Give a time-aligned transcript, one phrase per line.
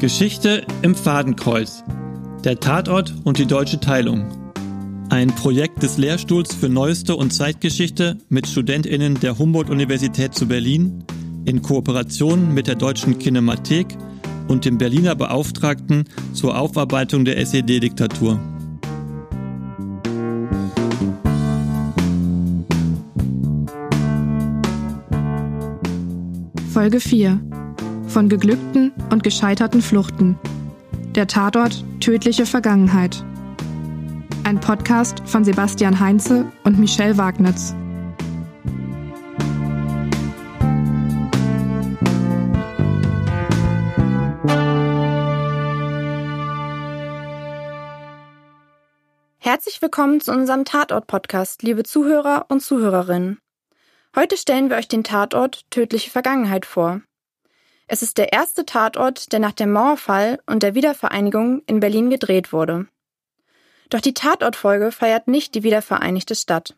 [0.00, 1.84] Geschichte im Fadenkreuz.
[2.42, 4.26] Der Tatort und die deutsche Teilung.
[5.10, 11.04] Ein Projekt des Lehrstuhls für Neueste und Zeitgeschichte mit StudentInnen der Humboldt-Universität zu Berlin
[11.44, 13.88] in Kooperation mit der Deutschen Kinemathek
[14.48, 18.40] und dem Berliner Beauftragten zur Aufarbeitung der SED-Diktatur.
[26.72, 27.59] Folge 4
[28.10, 30.38] von geglückten und gescheiterten Fluchten.
[31.14, 33.24] Der Tatort Tödliche Vergangenheit.
[34.42, 37.74] Ein Podcast von Sebastian Heinze und Michelle Wagnitz.
[49.38, 53.38] Herzlich willkommen zu unserem Tatort-Podcast, liebe Zuhörer und Zuhörerinnen.
[54.16, 57.02] Heute stellen wir euch den Tatort Tödliche Vergangenheit vor.
[57.92, 62.52] Es ist der erste Tatort, der nach dem Mauerfall und der Wiedervereinigung in Berlin gedreht
[62.52, 62.86] wurde.
[63.88, 66.76] Doch die Tatortfolge feiert nicht die wiedervereinigte Stadt.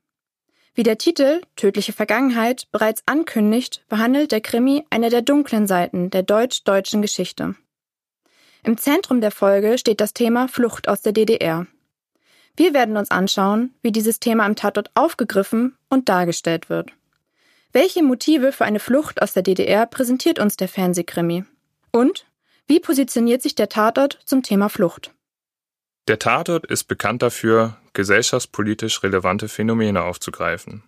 [0.75, 6.23] Wie der Titel Tödliche Vergangenheit bereits ankündigt, behandelt der Krimi eine der dunklen Seiten der
[6.23, 7.57] deutsch-deutschen Geschichte.
[8.65, 11.67] Im Zentrum der Folge steht das Thema Flucht aus der DDR.
[12.57, 16.91] Wir werden uns anschauen, wie dieses Thema im Tatort aufgegriffen und dargestellt wird.
[17.75, 21.45] Welche Motive für eine Flucht aus der DDR präsentiert uns der Fernsehkrimi?
[21.91, 22.27] Und
[22.67, 25.11] wie positioniert sich der Tatort zum Thema Flucht?
[26.07, 30.83] Der Tatort ist bekannt dafür, gesellschaftspolitisch relevante Phänomene aufzugreifen.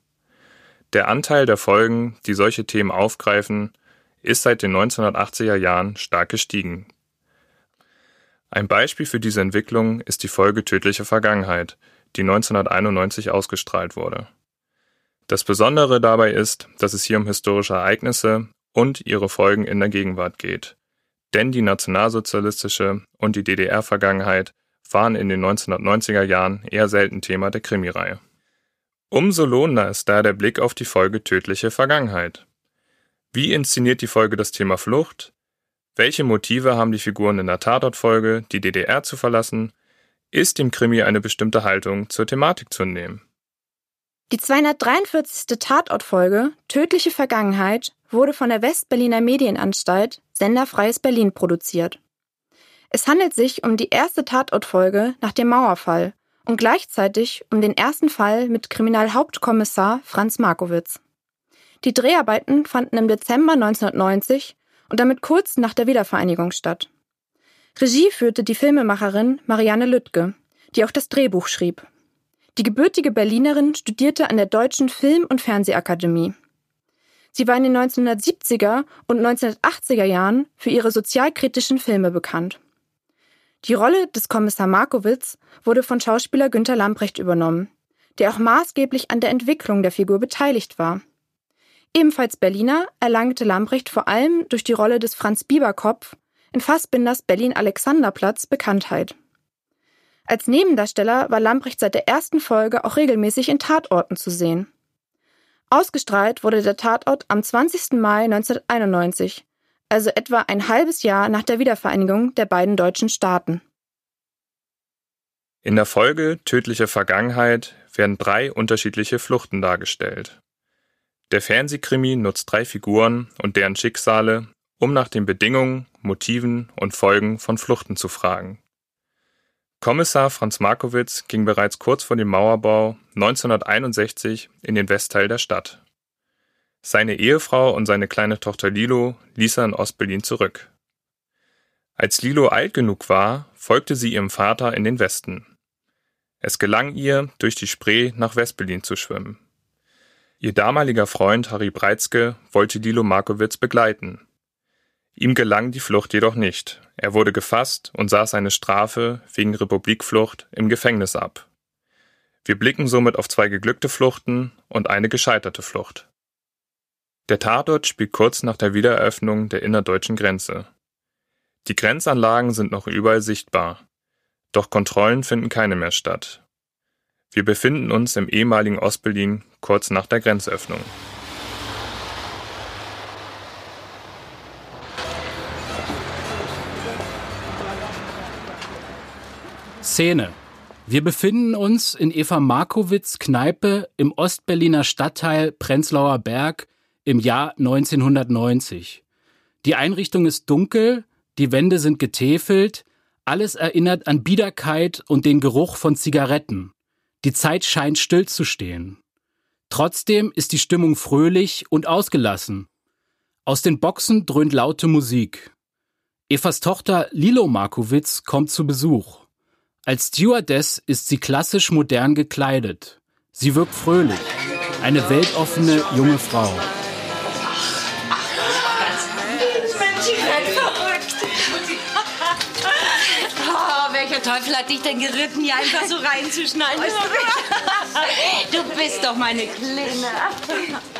[0.92, 3.72] Der Anteil der Folgen, die solche Themen aufgreifen,
[4.20, 6.86] ist seit den 1980er Jahren stark gestiegen.
[8.50, 11.78] Ein Beispiel für diese Entwicklung ist die Folge Tödliche Vergangenheit,
[12.16, 14.28] die 1991 ausgestrahlt wurde.
[15.26, 19.88] Das Besondere dabei ist, dass es hier um historische Ereignisse und ihre Folgen in der
[19.88, 20.76] Gegenwart geht.
[21.32, 24.52] Denn die nationalsozialistische und die DDR-Vergangenheit
[24.90, 28.20] waren in den 1990er Jahren eher selten Thema der Krimireihe.
[29.08, 32.46] Umso lohnender ist da der Blick auf die Folge Tödliche Vergangenheit.
[33.32, 35.32] Wie inszeniert die Folge das Thema Flucht?
[35.96, 39.72] Welche Motive haben die Figuren in der Tatortfolge, die DDR zu verlassen?
[40.30, 43.22] Ist dem Krimi eine bestimmte Haltung zur Thematik zu nehmen?
[44.32, 45.58] Die 243.
[45.58, 52.00] Tatortfolge Tödliche Vergangenheit wurde von der Westberliner Medienanstalt Senderfreies Berlin produziert.
[52.88, 56.14] Es handelt sich um die erste Tatortfolge nach dem Mauerfall
[56.46, 61.00] und gleichzeitig um den ersten Fall mit Kriminalhauptkommissar Franz Markowitz.
[61.84, 64.56] Die Dreharbeiten fanden im Dezember 1990
[64.88, 66.88] und damit kurz nach der Wiedervereinigung statt.
[67.78, 70.34] Regie führte die Filmemacherin Marianne Lüttke,
[70.74, 71.86] die auch das Drehbuch schrieb.
[72.56, 76.34] Die gebürtige Berlinerin studierte an der Deutschen Film- und Fernsehakademie.
[77.32, 82.60] Sie war in den 1970er und 1980er Jahren für ihre sozialkritischen Filme bekannt.
[83.64, 87.70] Die Rolle des Kommissar Markowitz wurde von Schauspieler Günter Lamprecht übernommen,
[88.18, 91.00] der auch maßgeblich an der Entwicklung der Figur beteiligt war.
[91.92, 96.16] Ebenfalls Berliner erlangte Lamprecht vor allem durch die Rolle des Franz Bieberkopf
[96.52, 99.16] in Fassbinders Berlin-Alexanderplatz Bekanntheit.
[100.26, 104.66] Als Nebendarsteller war Lamprecht seit der ersten Folge auch regelmäßig in Tatorten zu sehen.
[105.68, 107.92] Ausgestrahlt wurde der Tatort am 20.
[108.00, 109.44] Mai 1991,
[109.88, 113.60] also etwa ein halbes Jahr nach der Wiedervereinigung der beiden deutschen Staaten.
[115.62, 120.42] In der Folge Tödliche Vergangenheit werden drei unterschiedliche Fluchten dargestellt.
[121.32, 124.48] Der Fernsehkrimi nutzt drei Figuren und deren Schicksale,
[124.78, 128.58] um nach den Bedingungen, Motiven und Folgen von Fluchten zu fragen.
[129.84, 135.84] Kommissar Franz Markowitz ging bereits kurz vor dem Mauerbau 1961 in den Westteil der Stadt.
[136.80, 140.70] Seine Ehefrau und seine kleine Tochter Lilo ließ er in Ostberlin zurück.
[141.96, 145.44] Als Lilo alt genug war, folgte sie ihrem Vater in den Westen.
[146.40, 149.38] Es gelang ihr, durch die Spree nach Westberlin zu schwimmen.
[150.38, 154.26] Ihr damaliger Freund Harry Breitzke wollte Lilo Markowitz begleiten.
[155.14, 156.80] Ihm gelang die Flucht jedoch nicht.
[156.96, 161.48] Er wurde gefasst und saß seine Strafe wegen Republikflucht im Gefängnis ab.
[162.44, 166.08] Wir blicken somit auf zwei geglückte Fluchten und eine gescheiterte Flucht.
[167.28, 170.66] Der Tatort spielt kurz nach der Wiedereröffnung der innerdeutschen Grenze.
[171.68, 173.88] Die Grenzanlagen sind noch überall sichtbar,
[174.52, 176.44] doch Kontrollen finden keine mehr statt.
[177.32, 180.80] Wir befinden uns im ehemaligen Ostberlin kurz nach der Grenzöffnung.
[189.94, 190.32] Szene.
[190.88, 196.66] Wir befinden uns in Eva Markowitz Kneipe im Ostberliner Stadtteil Prenzlauer Berg
[197.04, 199.04] im Jahr 1990.
[199.64, 201.04] Die Einrichtung ist dunkel,
[201.38, 202.84] die Wände sind getäfelt,
[203.24, 206.72] alles erinnert an Biederkeit und den Geruch von Zigaretten.
[207.24, 208.98] Die Zeit scheint stillzustehen.
[209.68, 212.66] Trotzdem ist die Stimmung fröhlich und ausgelassen.
[213.44, 215.54] Aus den Boxen dröhnt laute Musik.
[216.28, 219.23] Evas Tochter Lilo Markowitz kommt zu Besuch.
[219.86, 223.02] Als Stewardess ist sie klassisch modern gekleidet.
[223.32, 224.18] Sie wirkt fröhlich,
[224.82, 226.50] eine weltoffene junge Frau.
[233.92, 236.82] welcher Teufel hat dich denn geritten, hier einfach so reinzuschneiden?
[238.52, 240.08] Du bist doch meine Kleine.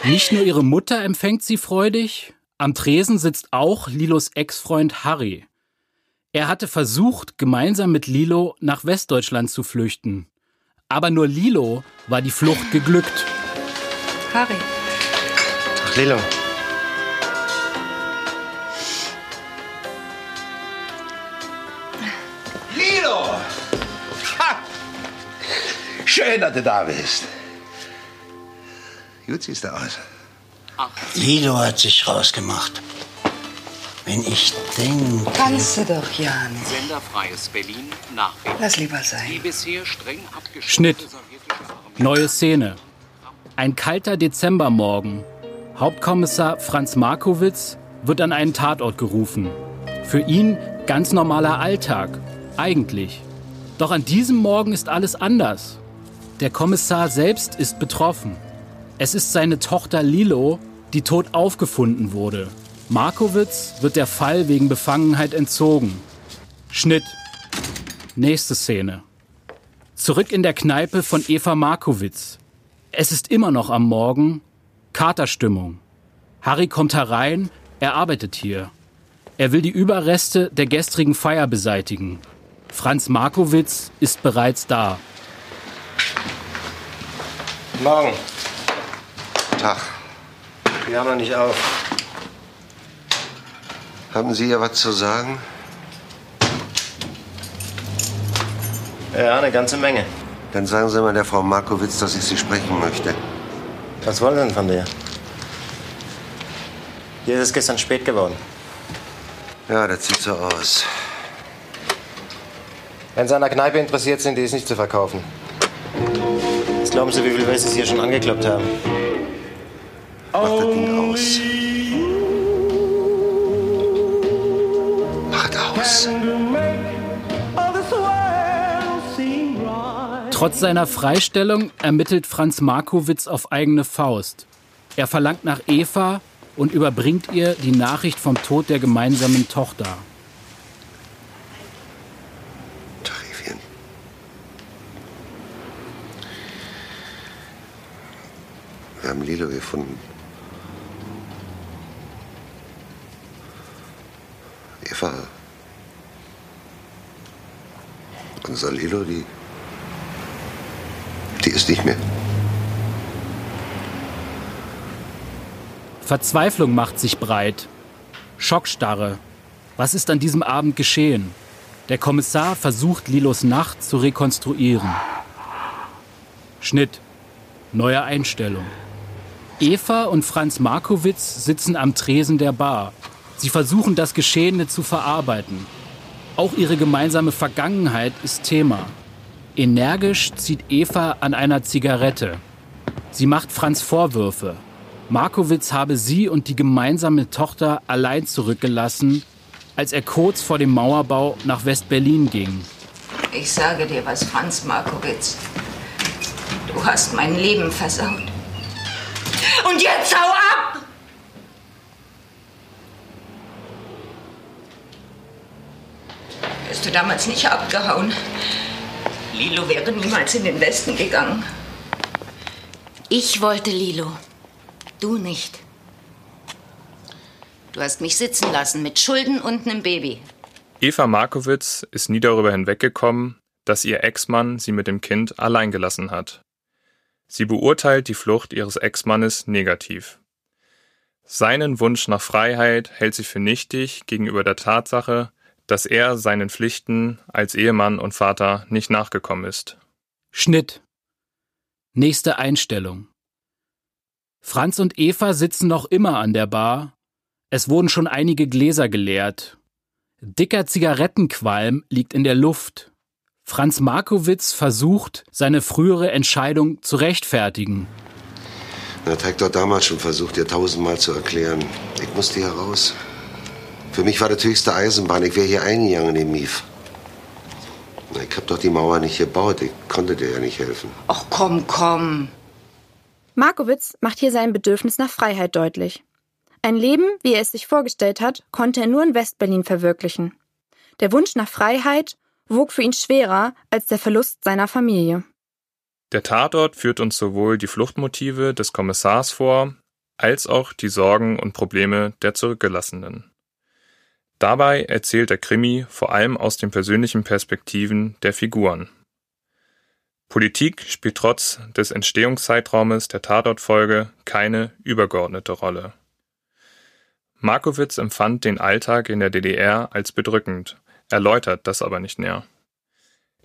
[0.04, 5.46] Nicht nur ihre Mutter empfängt sie freudig, am Tresen sitzt auch Lilos Ex-Freund Harry.
[6.34, 10.26] Er hatte versucht, gemeinsam mit Lilo nach Westdeutschland zu flüchten.
[10.88, 13.24] Aber nur Lilo war die Flucht geglückt.
[14.34, 14.56] Harry.
[15.84, 16.18] Ach, Lilo.
[22.74, 23.26] Lilo!
[24.40, 24.58] Ha!
[26.04, 27.26] Schön, dass du da bist.
[29.28, 30.00] Gut siehst du aus.
[31.14, 32.82] Lido hat sich rausgemacht.
[34.06, 35.30] Wenn ich denke...
[35.32, 36.50] Kannst du doch, Jan.
[36.64, 39.22] Senderfreies Berlin nach Lass lieber sein.
[39.32, 40.18] Die bisher streng
[40.60, 40.96] Schnitt.
[41.96, 42.76] Neue Szene.
[43.56, 45.24] Ein kalter Dezembermorgen.
[45.76, 49.48] Hauptkommissar Franz Markowitz wird an einen Tatort gerufen.
[50.04, 52.20] Für ihn ganz normaler Alltag.
[52.58, 53.22] Eigentlich.
[53.78, 55.78] Doch an diesem Morgen ist alles anders.
[56.40, 58.36] Der Kommissar selbst ist betroffen.
[58.98, 60.58] Es ist seine Tochter Lilo,
[60.92, 62.48] die tot aufgefunden wurde.
[62.94, 66.00] Markowitz wird der Fall wegen Befangenheit entzogen.
[66.70, 67.02] Schnitt.
[68.14, 69.02] Nächste Szene.
[69.96, 72.38] Zurück in der Kneipe von Eva Markowitz.
[72.92, 74.42] Es ist immer noch am Morgen.
[74.92, 75.80] Katerstimmung.
[76.40, 77.50] Harry kommt herein,
[77.80, 78.70] er arbeitet hier.
[79.38, 82.20] Er will die Überreste der gestrigen Feier beseitigen.
[82.72, 85.00] Franz Markowitz ist bereits da.
[87.82, 88.12] Morgen.
[89.58, 89.78] Tag.
[90.86, 91.83] Wir haben noch nicht auf.
[94.14, 95.38] Haben Sie ja was zu sagen?
[99.12, 100.04] Ja, eine ganze Menge.
[100.52, 103.12] Dann sagen Sie mal der Frau Markowitz, dass ich Sie sprechen möchte.
[104.04, 104.84] Was wollen Sie denn von dir?
[107.26, 108.36] Dir ist es gestern spät geworden.
[109.68, 110.84] Ja, das sieht so aus.
[113.16, 115.24] Wenn Sie an der Kneipe interessiert sind, die ist nicht zu verkaufen.
[116.80, 118.64] Was glauben Sie, wie viele Wessis hier schon angekloppt haben?
[120.32, 120.50] Mach
[130.34, 134.48] Trotz seiner Freistellung ermittelt Franz Markowitz auf eigene Faust.
[134.96, 136.20] Er verlangt nach Eva
[136.56, 139.86] und überbringt ihr die Nachricht vom Tod der gemeinsamen Tochter.
[143.04, 143.60] Tarifien.
[149.02, 149.96] Wir haben Lilo gefunden.
[154.90, 155.14] Eva.
[158.48, 159.24] Unser Lilo, die.
[161.54, 161.96] Ist nicht mehr.
[166.00, 167.68] Verzweiflung macht sich breit.
[168.38, 169.18] Schockstarre.
[169.76, 171.30] Was ist an diesem Abend geschehen?
[171.88, 174.90] Der Kommissar versucht Lilos Nacht zu rekonstruieren.
[176.60, 176.98] Schnitt.
[177.72, 178.64] Neue Einstellung.
[179.60, 182.92] Eva und Franz Markowitz sitzen am Tresen der Bar.
[183.36, 185.66] Sie versuchen das Geschehene zu verarbeiten.
[186.36, 188.86] Auch ihre gemeinsame Vergangenheit ist Thema.
[189.56, 192.38] Energisch zieht Eva an einer Zigarette.
[193.12, 194.56] Sie macht Franz Vorwürfe.
[195.08, 199.22] Markowitz habe sie und die gemeinsame Tochter allein zurückgelassen,
[199.76, 202.64] als er kurz vor dem Mauerbau nach West-Berlin ging.
[203.32, 205.36] Ich sage dir was, Franz Markowitz.
[206.72, 208.22] Du hast mein Leben versaut.
[209.70, 210.80] Und jetzt hau ab!
[216.66, 218.12] Wärst du damals nicht abgehauen,
[219.36, 221.42] Lilo wäre niemals in den Westen gegangen.
[223.08, 224.16] Ich wollte Lilo.
[225.00, 225.58] Du nicht.
[227.72, 230.20] Du hast mich sitzen lassen mit Schulden und einem Baby.
[230.80, 236.12] Eva Markowitz ist nie darüber hinweggekommen, dass ihr Ex-Mann sie mit dem Kind allein gelassen
[236.12, 236.42] hat.
[237.26, 240.20] Sie beurteilt die Flucht ihres Ex-Mannes negativ.
[241.24, 245.32] Seinen Wunsch nach Freiheit hält sie für nichtig gegenüber der Tatsache,
[245.66, 249.78] dass er seinen Pflichten als Ehemann und Vater nicht nachgekommen ist.
[250.30, 250.82] Schnitt.
[251.92, 253.08] Nächste Einstellung.
[254.40, 256.94] Franz und Eva sitzen noch immer an der Bar.
[257.50, 259.58] Es wurden schon einige Gläser geleert.
[260.20, 262.92] Dicker Zigarettenqualm liegt in der Luft.
[263.44, 267.86] Franz Markowitz versucht, seine frühere Entscheidung zu rechtfertigen.
[269.04, 271.64] Das hat doch damals schon versucht, dir tausendmal zu erklären.
[272.02, 272.94] Ich musste hier raus.
[273.94, 275.22] Für mich war das höchste Eisenbahn.
[275.22, 276.64] Ich wäre hier eingegangen im Mief.
[278.20, 279.62] Ich hab doch die Mauer nicht gebaut.
[279.62, 280.90] Ich konnte dir ja nicht helfen.
[281.06, 282.28] Ach komm, komm.
[283.36, 286.02] Markowitz macht hier sein Bedürfnis nach Freiheit deutlich.
[286.60, 290.34] Ein Leben, wie er es sich vorgestellt hat, konnte er nur in Westberlin verwirklichen.
[290.98, 292.16] Der Wunsch nach Freiheit
[292.48, 295.22] wog für ihn schwerer als der Verlust seiner Familie.
[296.10, 299.74] Der Tatort führt uns sowohl die Fluchtmotive des Kommissars vor,
[300.16, 303.30] als auch die Sorgen und Probleme der Zurückgelassenen.
[304.44, 308.90] Dabei erzählt der Krimi vor allem aus den persönlichen Perspektiven der Figuren.
[310.28, 315.94] Politik spielt trotz des Entstehungszeitraumes der Tatortfolge keine übergeordnete Rolle.
[317.40, 320.76] Markowitz empfand den Alltag in der DDR als bedrückend,
[321.08, 322.44] erläutert das aber nicht näher.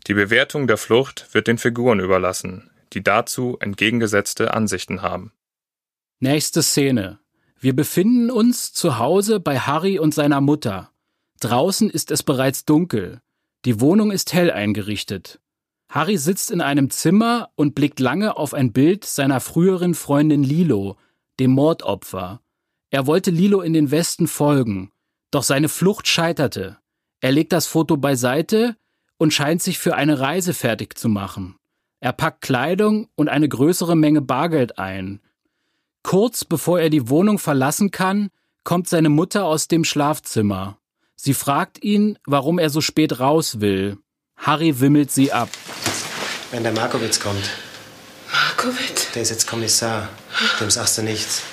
[0.08, 5.32] Die Bewertung der Flucht wird den Figuren überlassen, die dazu entgegengesetzte Ansichten haben.
[6.20, 7.20] Nächste Szene.
[7.62, 10.92] Wir befinden uns zu Hause bei Harry und seiner Mutter.
[11.42, 13.22] Draußen ist es bereits dunkel.
[13.66, 15.42] Die Wohnung ist hell eingerichtet.
[15.90, 20.96] Harry sitzt in einem Zimmer und blickt lange auf ein Bild seiner früheren Freundin Lilo,
[21.40, 22.40] dem Mordopfer.
[22.92, 24.92] Er wollte Lilo in den Westen folgen,
[25.30, 26.78] doch seine Flucht scheiterte.
[27.20, 28.78] Er legt das Foto beiseite
[29.18, 31.56] und scheint sich für eine Reise fertig zu machen.
[32.00, 35.20] Er packt Kleidung und eine größere Menge Bargeld ein.
[36.04, 38.30] Kurz bevor er die Wohnung verlassen kann,
[38.64, 40.78] kommt seine Mutter aus dem Schlafzimmer.
[41.16, 43.98] Sie fragt ihn, warum er so spät raus will.
[44.38, 45.50] Harry wimmelt sie ab.
[46.52, 47.50] Wenn der Markowitz kommt.
[48.32, 49.12] Markowitz?
[49.14, 50.08] Der ist jetzt Kommissar.
[50.60, 51.44] Dem sagst du nichts.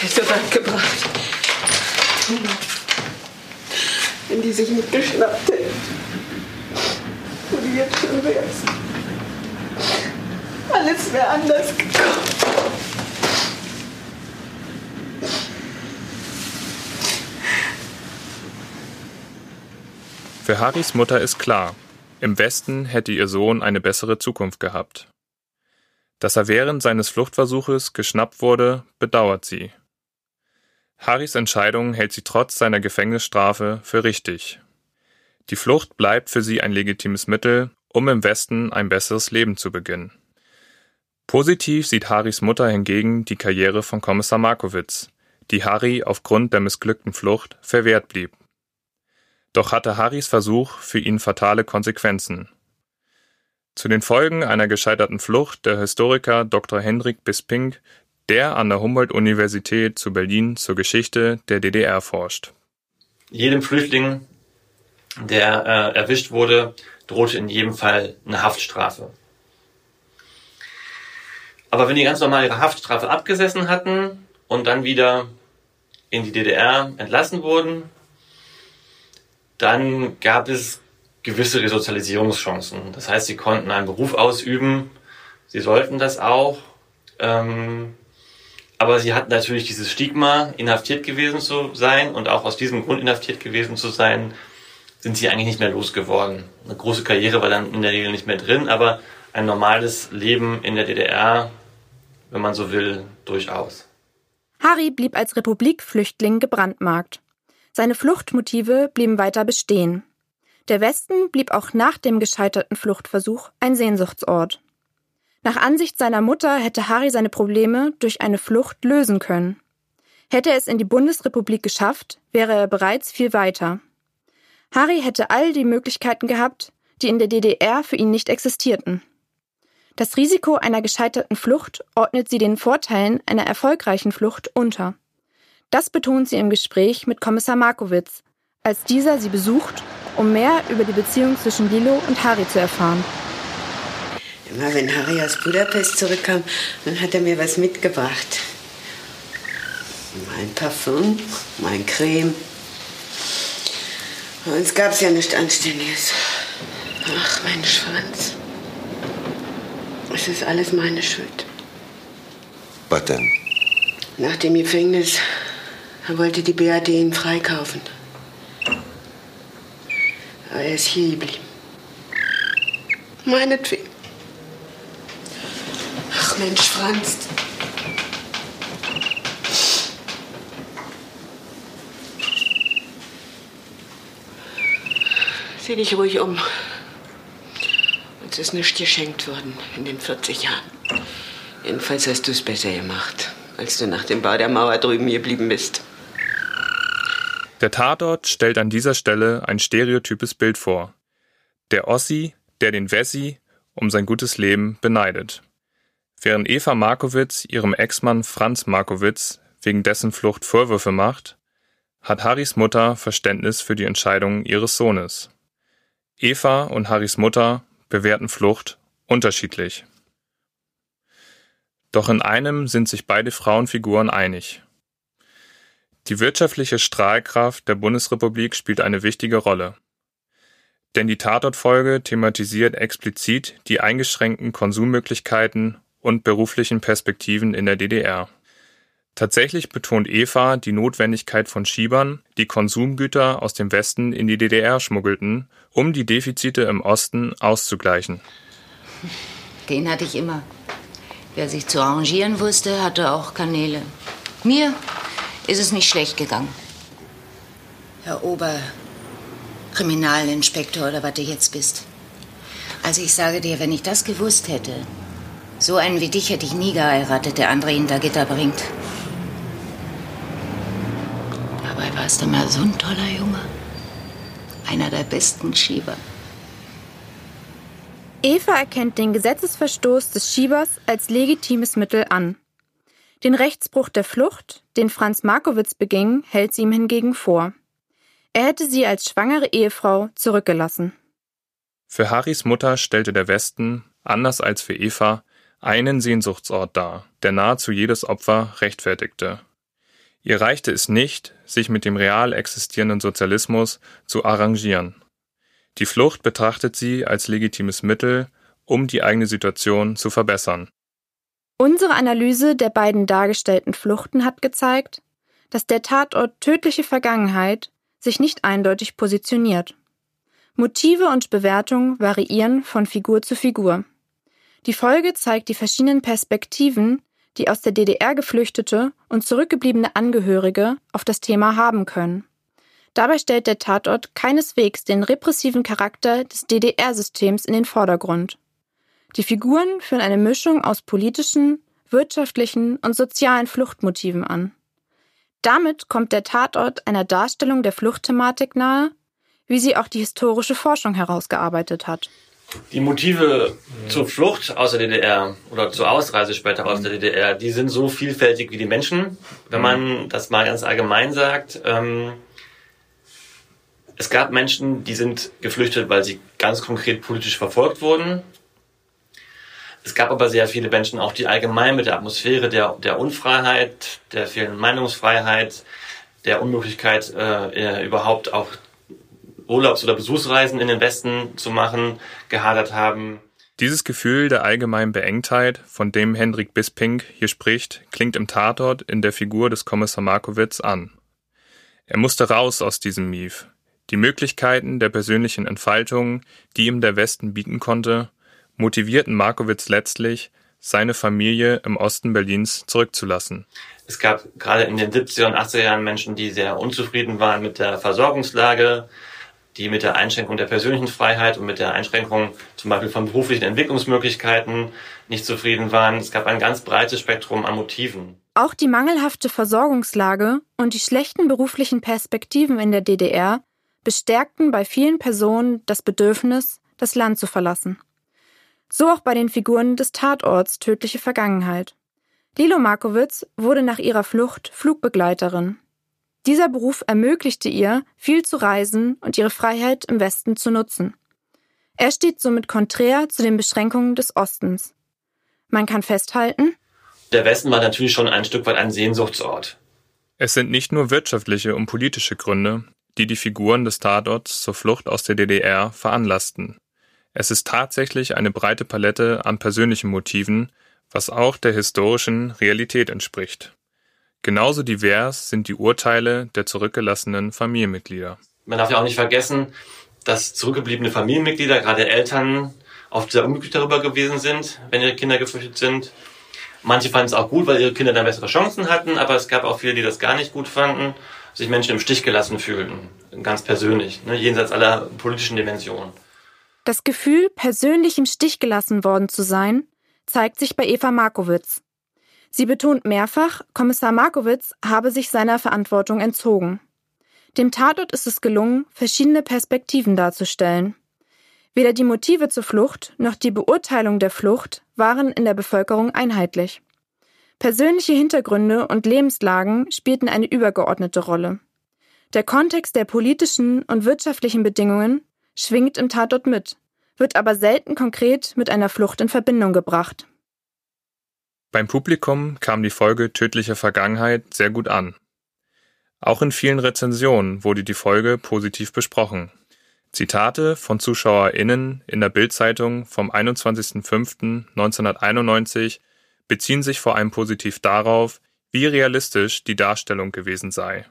[0.00, 0.98] Der ist so weit gebracht.
[4.28, 5.74] Wenn die sich nicht geschnappt hätten.
[7.50, 8.62] Wo du jetzt schon wärst.
[10.70, 12.87] Alles wäre anders gekommen.
[20.48, 21.76] Für Harrys Mutter ist klar,
[22.22, 25.06] im Westen hätte ihr Sohn eine bessere Zukunft gehabt.
[26.20, 29.72] Dass er während seines Fluchtversuches geschnappt wurde, bedauert sie.
[30.96, 34.58] Harrys Entscheidung hält sie trotz seiner Gefängnisstrafe für richtig.
[35.50, 39.70] Die Flucht bleibt für sie ein legitimes Mittel, um im Westen ein besseres Leben zu
[39.70, 40.12] beginnen.
[41.26, 45.10] Positiv sieht Harrys Mutter hingegen die Karriere von Kommissar Markowitz,
[45.50, 48.37] die Harry aufgrund der missglückten Flucht verwehrt blieb.
[49.52, 52.48] Doch hatte Harrys Versuch für ihn fatale Konsequenzen.
[53.74, 56.80] Zu den Folgen einer gescheiterten Flucht der Historiker Dr.
[56.80, 57.76] Hendrik Bisping,
[58.28, 62.52] der an der Humboldt-Universität zu Berlin zur Geschichte der DDR forscht.
[63.30, 64.26] Jedem Flüchtling,
[65.16, 66.74] der äh, erwischt wurde,
[67.06, 69.10] drohte in jedem Fall eine Haftstrafe.
[71.70, 75.28] Aber wenn die ganz normal ihre Haftstrafe abgesessen hatten und dann wieder
[76.10, 77.84] in die DDR entlassen wurden,
[79.58, 80.80] dann gab es
[81.22, 82.92] gewisse Resozialisierungschancen.
[82.92, 84.90] Das heißt, sie konnten einen Beruf ausüben,
[85.46, 86.58] sie sollten das auch,
[87.18, 87.94] ähm,
[88.78, 93.00] aber sie hatten natürlich dieses Stigma, inhaftiert gewesen zu sein und auch aus diesem Grund
[93.00, 94.32] inhaftiert gewesen zu sein,
[95.00, 96.44] sind sie eigentlich nicht mehr losgeworden.
[96.64, 99.00] Eine große Karriere war dann in der Regel nicht mehr drin, aber
[99.32, 101.50] ein normales Leben in der DDR,
[102.30, 103.86] wenn man so will, durchaus.
[104.60, 107.20] Harry blieb als Republikflüchtling gebrandmarkt.
[107.72, 110.02] Seine Fluchtmotive blieben weiter bestehen.
[110.68, 114.60] Der Westen blieb auch nach dem gescheiterten Fluchtversuch ein Sehnsuchtsort.
[115.42, 119.60] Nach Ansicht seiner Mutter hätte Harry seine Probleme durch eine Flucht lösen können.
[120.30, 123.80] Hätte er es in die Bundesrepublik geschafft, wäre er bereits viel weiter.
[124.74, 129.02] Harry hätte all die Möglichkeiten gehabt, die in der DDR für ihn nicht existierten.
[129.96, 134.94] Das Risiko einer gescheiterten Flucht ordnet sie den Vorteilen einer erfolgreichen Flucht unter.
[135.70, 138.22] Das betont sie im Gespräch mit Kommissar Markowitz,
[138.62, 139.82] als dieser sie besucht,
[140.16, 143.04] um mehr über die Beziehung zwischen Lilo und Harry zu erfahren.
[144.50, 146.42] Immer wenn Harry aus Budapest zurückkam,
[146.86, 148.40] dann hat er mir was mitgebracht.
[150.34, 151.18] Mein Parfum,
[151.58, 152.34] mein Creme.
[154.46, 156.12] Bei uns gab es ja nichts Anständiges.
[157.04, 158.32] Ach, mein Schwanz.
[160.14, 161.44] Es ist alles meine Schuld.
[162.88, 163.30] Was denn?
[164.16, 165.18] Nach dem Gefängnis
[166.16, 167.82] wollte die BRD ihn freikaufen.
[170.50, 171.44] Aber er ist hier geblieben.
[173.26, 173.86] Meinetwegen.
[176.18, 177.18] Ach Mensch, Franz.
[185.60, 186.38] Sieh dich ruhig um.
[188.24, 191.04] Uns ist nichts geschenkt worden in den 40 Jahren.
[191.64, 195.50] Jedenfalls hast du es besser gemacht, als du nach dem Bau der Mauer drüben geblieben
[195.50, 195.82] bist.
[197.60, 200.94] Der Tatort stellt an dieser Stelle ein stereotypes Bild vor.
[201.70, 203.38] Der Ossi, der den Wessi
[203.74, 205.42] um sein gutes Leben beneidet.
[206.20, 211.36] Während Eva Markowitz ihrem Ex-Mann Franz Markowitz wegen dessen Flucht Vorwürfe macht,
[212.00, 215.30] hat Harrys Mutter Verständnis für die Entscheidungen ihres Sohnes.
[216.16, 219.84] Eva und Harrys Mutter bewerten Flucht unterschiedlich.
[221.92, 224.62] Doch in einem sind sich beide Frauenfiguren einig.
[226.08, 229.74] Die wirtschaftliche Strahlkraft der Bundesrepublik spielt eine wichtige Rolle.
[230.94, 238.30] Denn die Tatortfolge thematisiert explizit die eingeschränkten Konsummöglichkeiten und beruflichen Perspektiven in der DDR.
[239.14, 244.80] Tatsächlich betont Eva die Notwendigkeit von Schiebern, die Konsumgüter aus dem Westen in die DDR
[244.80, 248.20] schmuggelten, um die Defizite im Osten auszugleichen.
[249.68, 250.42] Den hatte ich immer.
[251.34, 253.82] Wer sich zu arrangieren wusste, hatte auch Kanäle.
[254.44, 254.72] Mir
[255.48, 256.48] ist es nicht schlecht gegangen.
[258.04, 261.82] Herr Oberkriminalinspektor oder was du jetzt bist.
[262.82, 264.72] Also ich sage dir, wenn ich das gewusst hätte,
[265.58, 268.62] so einen wie dich hätte ich nie geheiratet, der andere hinter Gitter bringt.
[271.64, 273.40] Dabei warst du mal so ein toller Junge.
[274.70, 275.96] Einer der besten Schieber.
[278.22, 282.36] Eva erkennt den Gesetzesverstoß des Schiebers als legitimes Mittel an.
[283.24, 287.52] Den Rechtsbruch der Flucht, den Franz Markowitz beging, hält sie ihm hingegen vor.
[288.32, 290.92] Er hätte sie als schwangere Ehefrau zurückgelassen.
[291.88, 295.24] Für Harrys Mutter stellte der Westen, anders als für Eva,
[295.60, 299.40] einen Sehnsuchtsort dar, der nahezu jedes Opfer rechtfertigte.
[300.22, 305.02] Ihr reichte es nicht, sich mit dem real existierenden Sozialismus zu arrangieren.
[305.78, 308.28] Die Flucht betrachtet sie als legitimes Mittel,
[308.64, 310.68] um die eigene Situation zu verbessern.
[311.60, 315.02] Unsere Analyse der beiden dargestellten Fluchten hat gezeigt,
[315.50, 319.74] dass der Tatort tödliche Vergangenheit sich nicht eindeutig positioniert.
[320.54, 323.84] Motive und Bewertung variieren von Figur zu Figur.
[324.66, 327.02] Die Folge zeigt die verschiedenen Perspektiven,
[327.38, 332.24] die aus der DDR geflüchtete und zurückgebliebene Angehörige auf das Thema haben können.
[332.94, 338.38] Dabei stellt der Tatort keineswegs den repressiven Charakter des DDR-Systems in den Vordergrund.
[339.16, 344.52] Die Figuren führen eine Mischung aus politischen, wirtschaftlichen und sozialen Fluchtmotiven an.
[345.42, 348.90] Damit kommt der Tatort einer Darstellung der Fluchtthematik nahe,
[349.46, 352.10] wie sie auch die historische Forschung herausgearbeitet hat.
[352.72, 353.56] Die Motive
[353.88, 357.88] zur Flucht aus der DDR oder zur Ausreise später aus der DDR, die sind so
[357.88, 359.18] vielfältig wie die Menschen.
[359.50, 362.14] Wenn man das mal ganz allgemein sagt, ähm,
[363.96, 368.22] es gab Menschen, die sind geflüchtet, weil sie ganz konkret politisch verfolgt wurden.
[369.88, 374.00] Es gab aber sehr viele Menschen auch, die allgemein mit der Atmosphäre der, der Unfreiheit,
[374.12, 375.64] der fehlenden Meinungsfreiheit,
[376.26, 378.48] der Unmöglichkeit, äh, überhaupt auch
[379.46, 383.20] Urlaubs- oder Besuchsreisen in den Westen zu machen, gehadert haben.
[383.60, 389.00] Dieses Gefühl der allgemeinen Beengtheit, von dem Hendrik Bisping hier spricht, klingt im Tatort in
[389.00, 390.90] der Figur des Kommissar Markowitz an.
[391.86, 393.46] Er musste raus aus diesem Mief.
[393.88, 396.20] Die Möglichkeiten der persönlichen Entfaltung,
[396.58, 398.10] die ihm der Westen bieten konnte,
[398.58, 403.46] motivierten Markowitz letztlich, seine Familie im Osten Berlins zurückzulassen.
[403.86, 407.58] Es gab gerade in den 70er und 80er Jahren Menschen, die sehr unzufrieden waren mit
[407.58, 408.88] der Versorgungslage,
[409.56, 413.44] die mit der Einschränkung der persönlichen Freiheit und mit der Einschränkung zum Beispiel von beruflichen
[413.44, 414.70] Entwicklungsmöglichkeiten
[415.08, 415.96] nicht zufrieden waren.
[415.96, 418.20] Es gab ein ganz breites Spektrum an Motiven.
[418.34, 423.42] Auch die mangelhafte Versorgungslage und die schlechten beruflichen Perspektiven in der DDR
[423.82, 427.78] bestärkten bei vielen Personen das Bedürfnis, das Land zu verlassen.
[428.70, 431.74] So auch bei den Figuren des Tatorts Tödliche Vergangenheit.
[432.36, 435.58] Lilo Markowitz wurde nach ihrer Flucht Flugbegleiterin.
[436.26, 440.94] Dieser Beruf ermöglichte ihr, viel zu reisen und ihre Freiheit im Westen zu nutzen.
[441.76, 444.74] Er steht somit konträr zu den Beschränkungen des Ostens.
[445.48, 446.54] Man kann festhalten,
[447.12, 449.58] der Westen war natürlich schon ein Stück weit ein Sehnsuchtsort.
[450.18, 452.64] Es sind nicht nur wirtschaftliche und politische Gründe,
[452.98, 456.58] die die Figuren des Tatorts zur Flucht aus der DDR veranlassten.
[457.20, 460.52] Es ist tatsächlich eine breite Palette an persönlichen Motiven,
[460.88, 463.56] was auch der historischen Realität entspricht.
[464.22, 468.18] Genauso divers sind die Urteile der zurückgelassenen Familienmitglieder.
[468.46, 469.52] Man darf ja auch nicht vergessen,
[470.04, 472.54] dass zurückgebliebene Familienmitglieder, gerade Eltern,
[472.88, 475.90] oft sehr unglücklich darüber gewesen sind, wenn ihre Kinder geflüchtet sind.
[476.62, 479.42] Manche fanden es auch gut, weil ihre Kinder dann bessere Chancen hatten, aber es gab
[479.42, 480.94] auch viele, die das gar nicht gut fanden.
[481.34, 482.88] sich Menschen im Stich gelassen fühlten,
[483.24, 485.92] ganz persönlich, ne, jenseits aller politischen Dimensionen.
[486.68, 489.66] Das Gefühl, persönlich im Stich gelassen worden zu sein,
[490.04, 491.62] zeigt sich bei Eva Markowitz.
[492.28, 496.60] Sie betont mehrfach, Kommissar Markowitz habe sich seiner Verantwortung entzogen.
[497.38, 500.74] Dem Tatort ist es gelungen, verschiedene Perspektiven darzustellen.
[501.54, 506.60] Weder die Motive zur Flucht noch die Beurteilung der Flucht waren in der Bevölkerung einheitlich.
[507.38, 511.40] Persönliche Hintergründe und Lebenslagen spielten eine übergeordnete Rolle.
[512.12, 515.07] Der Kontext der politischen und wirtschaftlichen Bedingungen
[515.38, 516.58] schwingt im Tatort mit,
[516.96, 520.06] wird aber selten konkret mit einer Flucht in Verbindung gebracht.
[521.52, 524.94] Beim Publikum kam die Folge Tödliche Vergangenheit sehr gut an.
[526.00, 529.30] Auch in vielen Rezensionen wurde die Folge positiv besprochen.
[529.92, 535.80] Zitate von ZuschauerInnen in der Bildzeitung vom 21.05.1991
[536.28, 538.20] beziehen sich vor allem positiv darauf,
[538.50, 540.84] wie realistisch die Darstellung gewesen sei.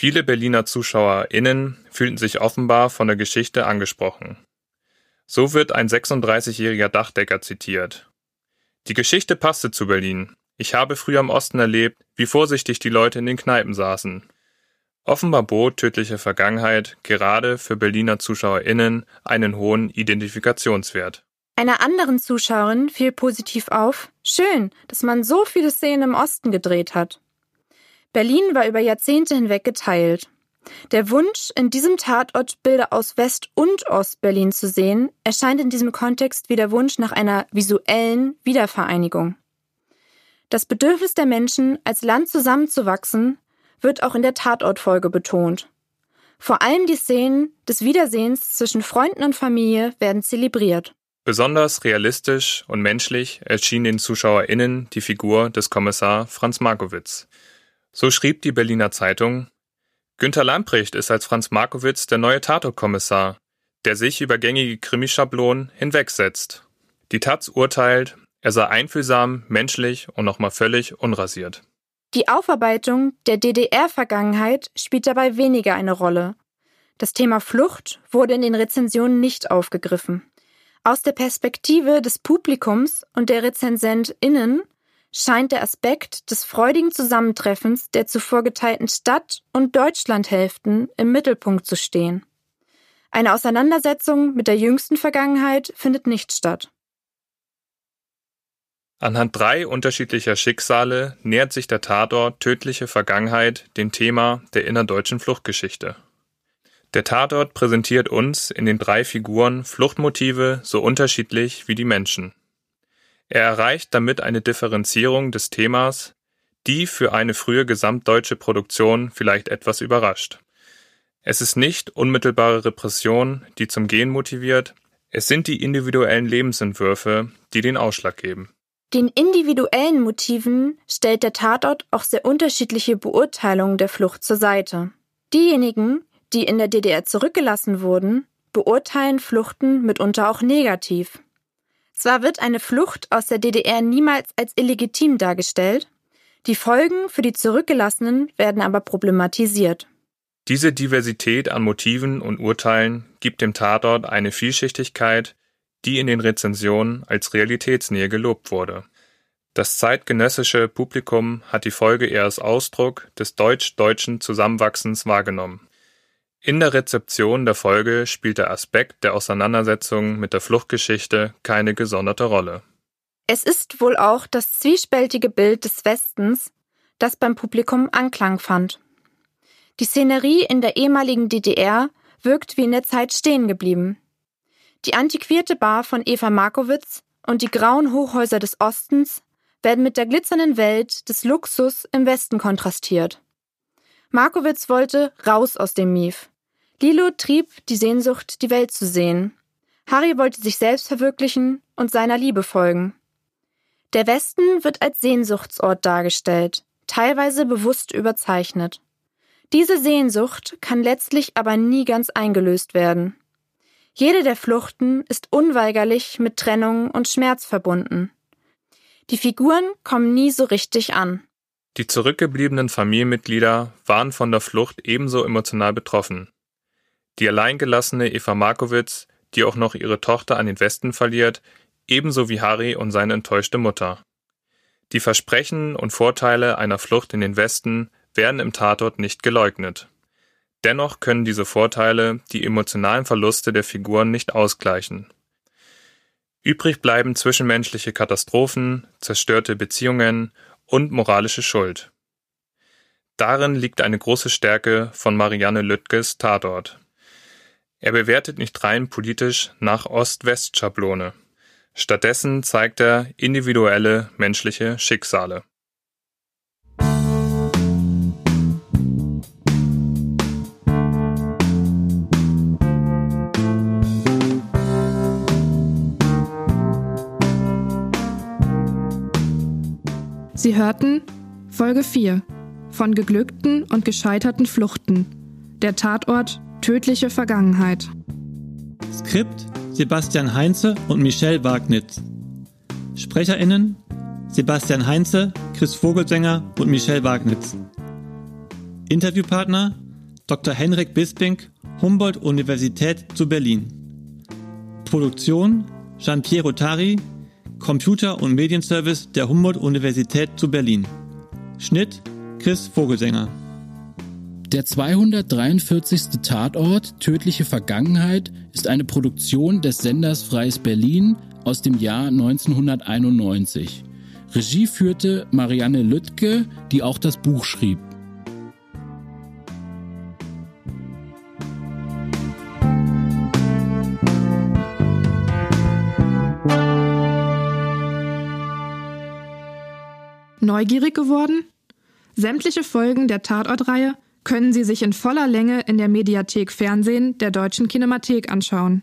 [0.00, 4.38] Viele Berliner ZuschauerInnen fühlten sich offenbar von der Geschichte angesprochen.
[5.26, 8.08] So wird ein 36-jähriger Dachdecker zitiert.
[8.86, 10.36] Die Geschichte passte zu Berlin.
[10.56, 14.22] Ich habe früher im Osten erlebt, wie vorsichtig die Leute in den Kneipen saßen.
[15.02, 21.24] Offenbar bot tödliche Vergangenheit gerade für Berliner ZuschauerInnen einen hohen Identifikationswert.
[21.56, 26.94] Einer anderen Zuschauerin fiel positiv auf, schön, dass man so viele Szenen im Osten gedreht
[26.94, 27.20] hat.
[28.12, 30.28] Berlin war über Jahrzehnte hinweg geteilt.
[30.92, 35.92] Der Wunsch, in diesem Tatort Bilder aus West- und Ost-Berlin zu sehen, erscheint in diesem
[35.92, 39.36] Kontext wie der Wunsch nach einer visuellen Wiedervereinigung.
[40.50, 43.38] Das Bedürfnis der Menschen, als Land zusammenzuwachsen,
[43.80, 45.68] wird auch in der Tatortfolge betont.
[46.38, 50.94] Vor allem die Szenen des Wiedersehens zwischen Freunden und Familie werden zelebriert.
[51.24, 57.28] Besonders realistisch und menschlich erschien den ZuschauerInnen die Figur des Kommissar Franz Markowitz.
[58.00, 59.48] So schrieb die Berliner Zeitung,
[60.18, 63.38] Günter Lamprecht ist als Franz Markowitz der neue Tatortkommissar,
[63.84, 66.62] der sich über gängige Krimischablonen hinwegsetzt.
[67.10, 71.64] Die Taz urteilt, er sei einfühlsam, menschlich und nochmal völlig unrasiert.
[72.14, 76.36] Die Aufarbeitung der DDR-Vergangenheit spielt dabei weniger eine Rolle.
[76.98, 80.22] Das Thema Flucht wurde in den Rezensionen nicht aufgegriffen.
[80.84, 84.62] Aus der Perspektive des Publikums und der RezensentInnen
[85.12, 91.76] scheint der Aspekt des freudigen Zusammentreffens der zuvor geteilten Stadt- und Deutschlandhälften im Mittelpunkt zu
[91.76, 92.24] stehen.
[93.10, 96.70] Eine Auseinandersetzung mit der jüngsten Vergangenheit findet nicht statt.
[99.00, 105.94] Anhand drei unterschiedlicher Schicksale nähert sich der Tatort Tödliche Vergangenheit dem Thema der innerdeutschen Fluchtgeschichte.
[106.94, 112.34] Der Tatort präsentiert uns in den drei Figuren Fluchtmotive so unterschiedlich wie die Menschen.
[113.28, 116.14] Er erreicht damit eine Differenzierung des Themas,
[116.66, 120.38] die für eine frühe gesamtdeutsche Produktion vielleicht etwas überrascht.
[121.22, 124.74] Es ist nicht unmittelbare Repression, die zum Gehen motiviert,
[125.10, 128.50] es sind die individuellen Lebensentwürfe, die den Ausschlag geben.
[128.92, 134.90] Den individuellen Motiven stellt der Tatort auch sehr unterschiedliche Beurteilungen der Flucht zur Seite.
[135.32, 141.20] Diejenigen, die in der DDR zurückgelassen wurden, beurteilen Fluchten mitunter auch negativ.
[141.98, 145.88] Zwar wird eine Flucht aus der DDR niemals als illegitim dargestellt,
[146.46, 149.88] die Folgen für die Zurückgelassenen werden aber problematisiert.
[150.46, 155.34] Diese Diversität an Motiven und Urteilen gibt dem Tatort eine Vielschichtigkeit,
[155.84, 158.84] die in den Rezensionen als Realitätsnähe gelobt wurde.
[159.54, 165.67] Das zeitgenössische Publikum hat die Folge eher als Ausdruck des deutsch-deutschen Zusammenwachsens wahrgenommen.
[166.40, 172.24] In der Rezeption der Folge spielt der Aspekt der Auseinandersetzung mit der Fluchtgeschichte keine gesonderte
[172.24, 172.62] Rolle.
[173.26, 176.52] Es ist wohl auch das zwiespältige Bild des Westens,
[176.98, 178.80] das beim Publikum Anklang fand.
[179.80, 181.90] Die Szenerie in der ehemaligen DDR
[182.22, 183.98] wirkt wie in der Zeit stehen geblieben.
[184.84, 189.22] Die antiquierte Bar von Eva Markowitz und die grauen Hochhäuser des Ostens
[189.62, 193.20] werden mit der glitzernden Welt des Luxus im Westen kontrastiert.
[194.10, 196.30] Markowitz wollte raus aus dem Mief.
[196.80, 199.36] Lilo trieb die Sehnsucht, die Welt zu sehen.
[199.86, 202.94] Harry wollte sich selbst verwirklichen und seiner Liebe folgen.
[203.92, 208.80] Der Westen wird als Sehnsuchtsort dargestellt, teilweise bewusst überzeichnet.
[209.52, 213.16] Diese Sehnsucht kann letztlich aber nie ganz eingelöst werden.
[213.94, 218.10] Jede der Fluchten ist unweigerlich mit Trennung und Schmerz verbunden.
[219.10, 221.27] Die Figuren kommen nie so richtig an.
[221.76, 226.30] Die zurückgebliebenen Familienmitglieder waren von der Flucht ebenso emotional betroffen.
[227.18, 231.42] Die alleingelassene Eva Markowitz, die auch noch ihre Tochter an den Westen verliert,
[231.86, 234.02] ebenso wie Harry und seine enttäuschte Mutter.
[234.92, 239.88] Die Versprechen und Vorteile einer Flucht in den Westen werden im Tatort nicht geleugnet.
[240.64, 245.12] Dennoch können diese Vorteile die emotionalen Verluste der Figuren nicht ausgleichen.
[246.42, 250.32] Übrig bleiben zwischenmenschliche Katastrophen, zerstörte Beziehungen
[250.68, 251.90] und moralische Schuld.
[253.16, 256.78] Darin liegt eine große Stärke von Marianne Lüttges Tatort.
[257.80, 261.14] Er bewertet nicht rein politisch nach Ost-West-Schablone.
[261.74, 265.42] Stattdessen zeigt er individuelle menschliche Schicksale.
[280.38, 281.02] Sie hörten
[281.50, 282.22] Folge 4
[282.70, 285.04] von geglückten und gescheiterten Fluchten.
[285.60, 287.88] Der Tatort Tödliche Vergangenheit.
[288.92, 292.00] Skript Sebastian Heinze und Michelle Wagnitz.
[292.94, 293.74] SprecherInnen
[294.28, 297.56] Sebastian Heinze, Chris Vogelsänger und Michelle Wagnitz.
[298.88, 299.74] Interviewpartner
[300.28, 300.54] Dr.
[300.54, 301.38] Henrik Bisping,
[301.82, 303.66] Humboldt-Universität zu Berlin.
[304.84, 305.64] Produktion
[305.98, 306.94] Gian-Piero Tari,
[307.58, 310.86] Computer- und Medienservice der Humboldt-Universität zu Berlin.
[311.58, 312.02] Schnitt
[312.38, 313.28] Chris Vogelsänger.
[314.46, 316.20] Der 243.
[316.22, 323.84] Tatort Tödliche Vergangenheit ist eine Produktion des Senders Freies Berlin aus dem Jahr 1991.
[324.34, 327.78] Regie führte Marianne Lüttke, die auch das Buch schrieb.
[340.58, 341.44] Neugierig geworden?
[342.16, 343.94] Sämtliche Folgen der Tatortreihe
[344.24, 348.82] können Sie sich in voller Länge in der Mediathek Fernsehen der Deutschen Kinemathek anschauen.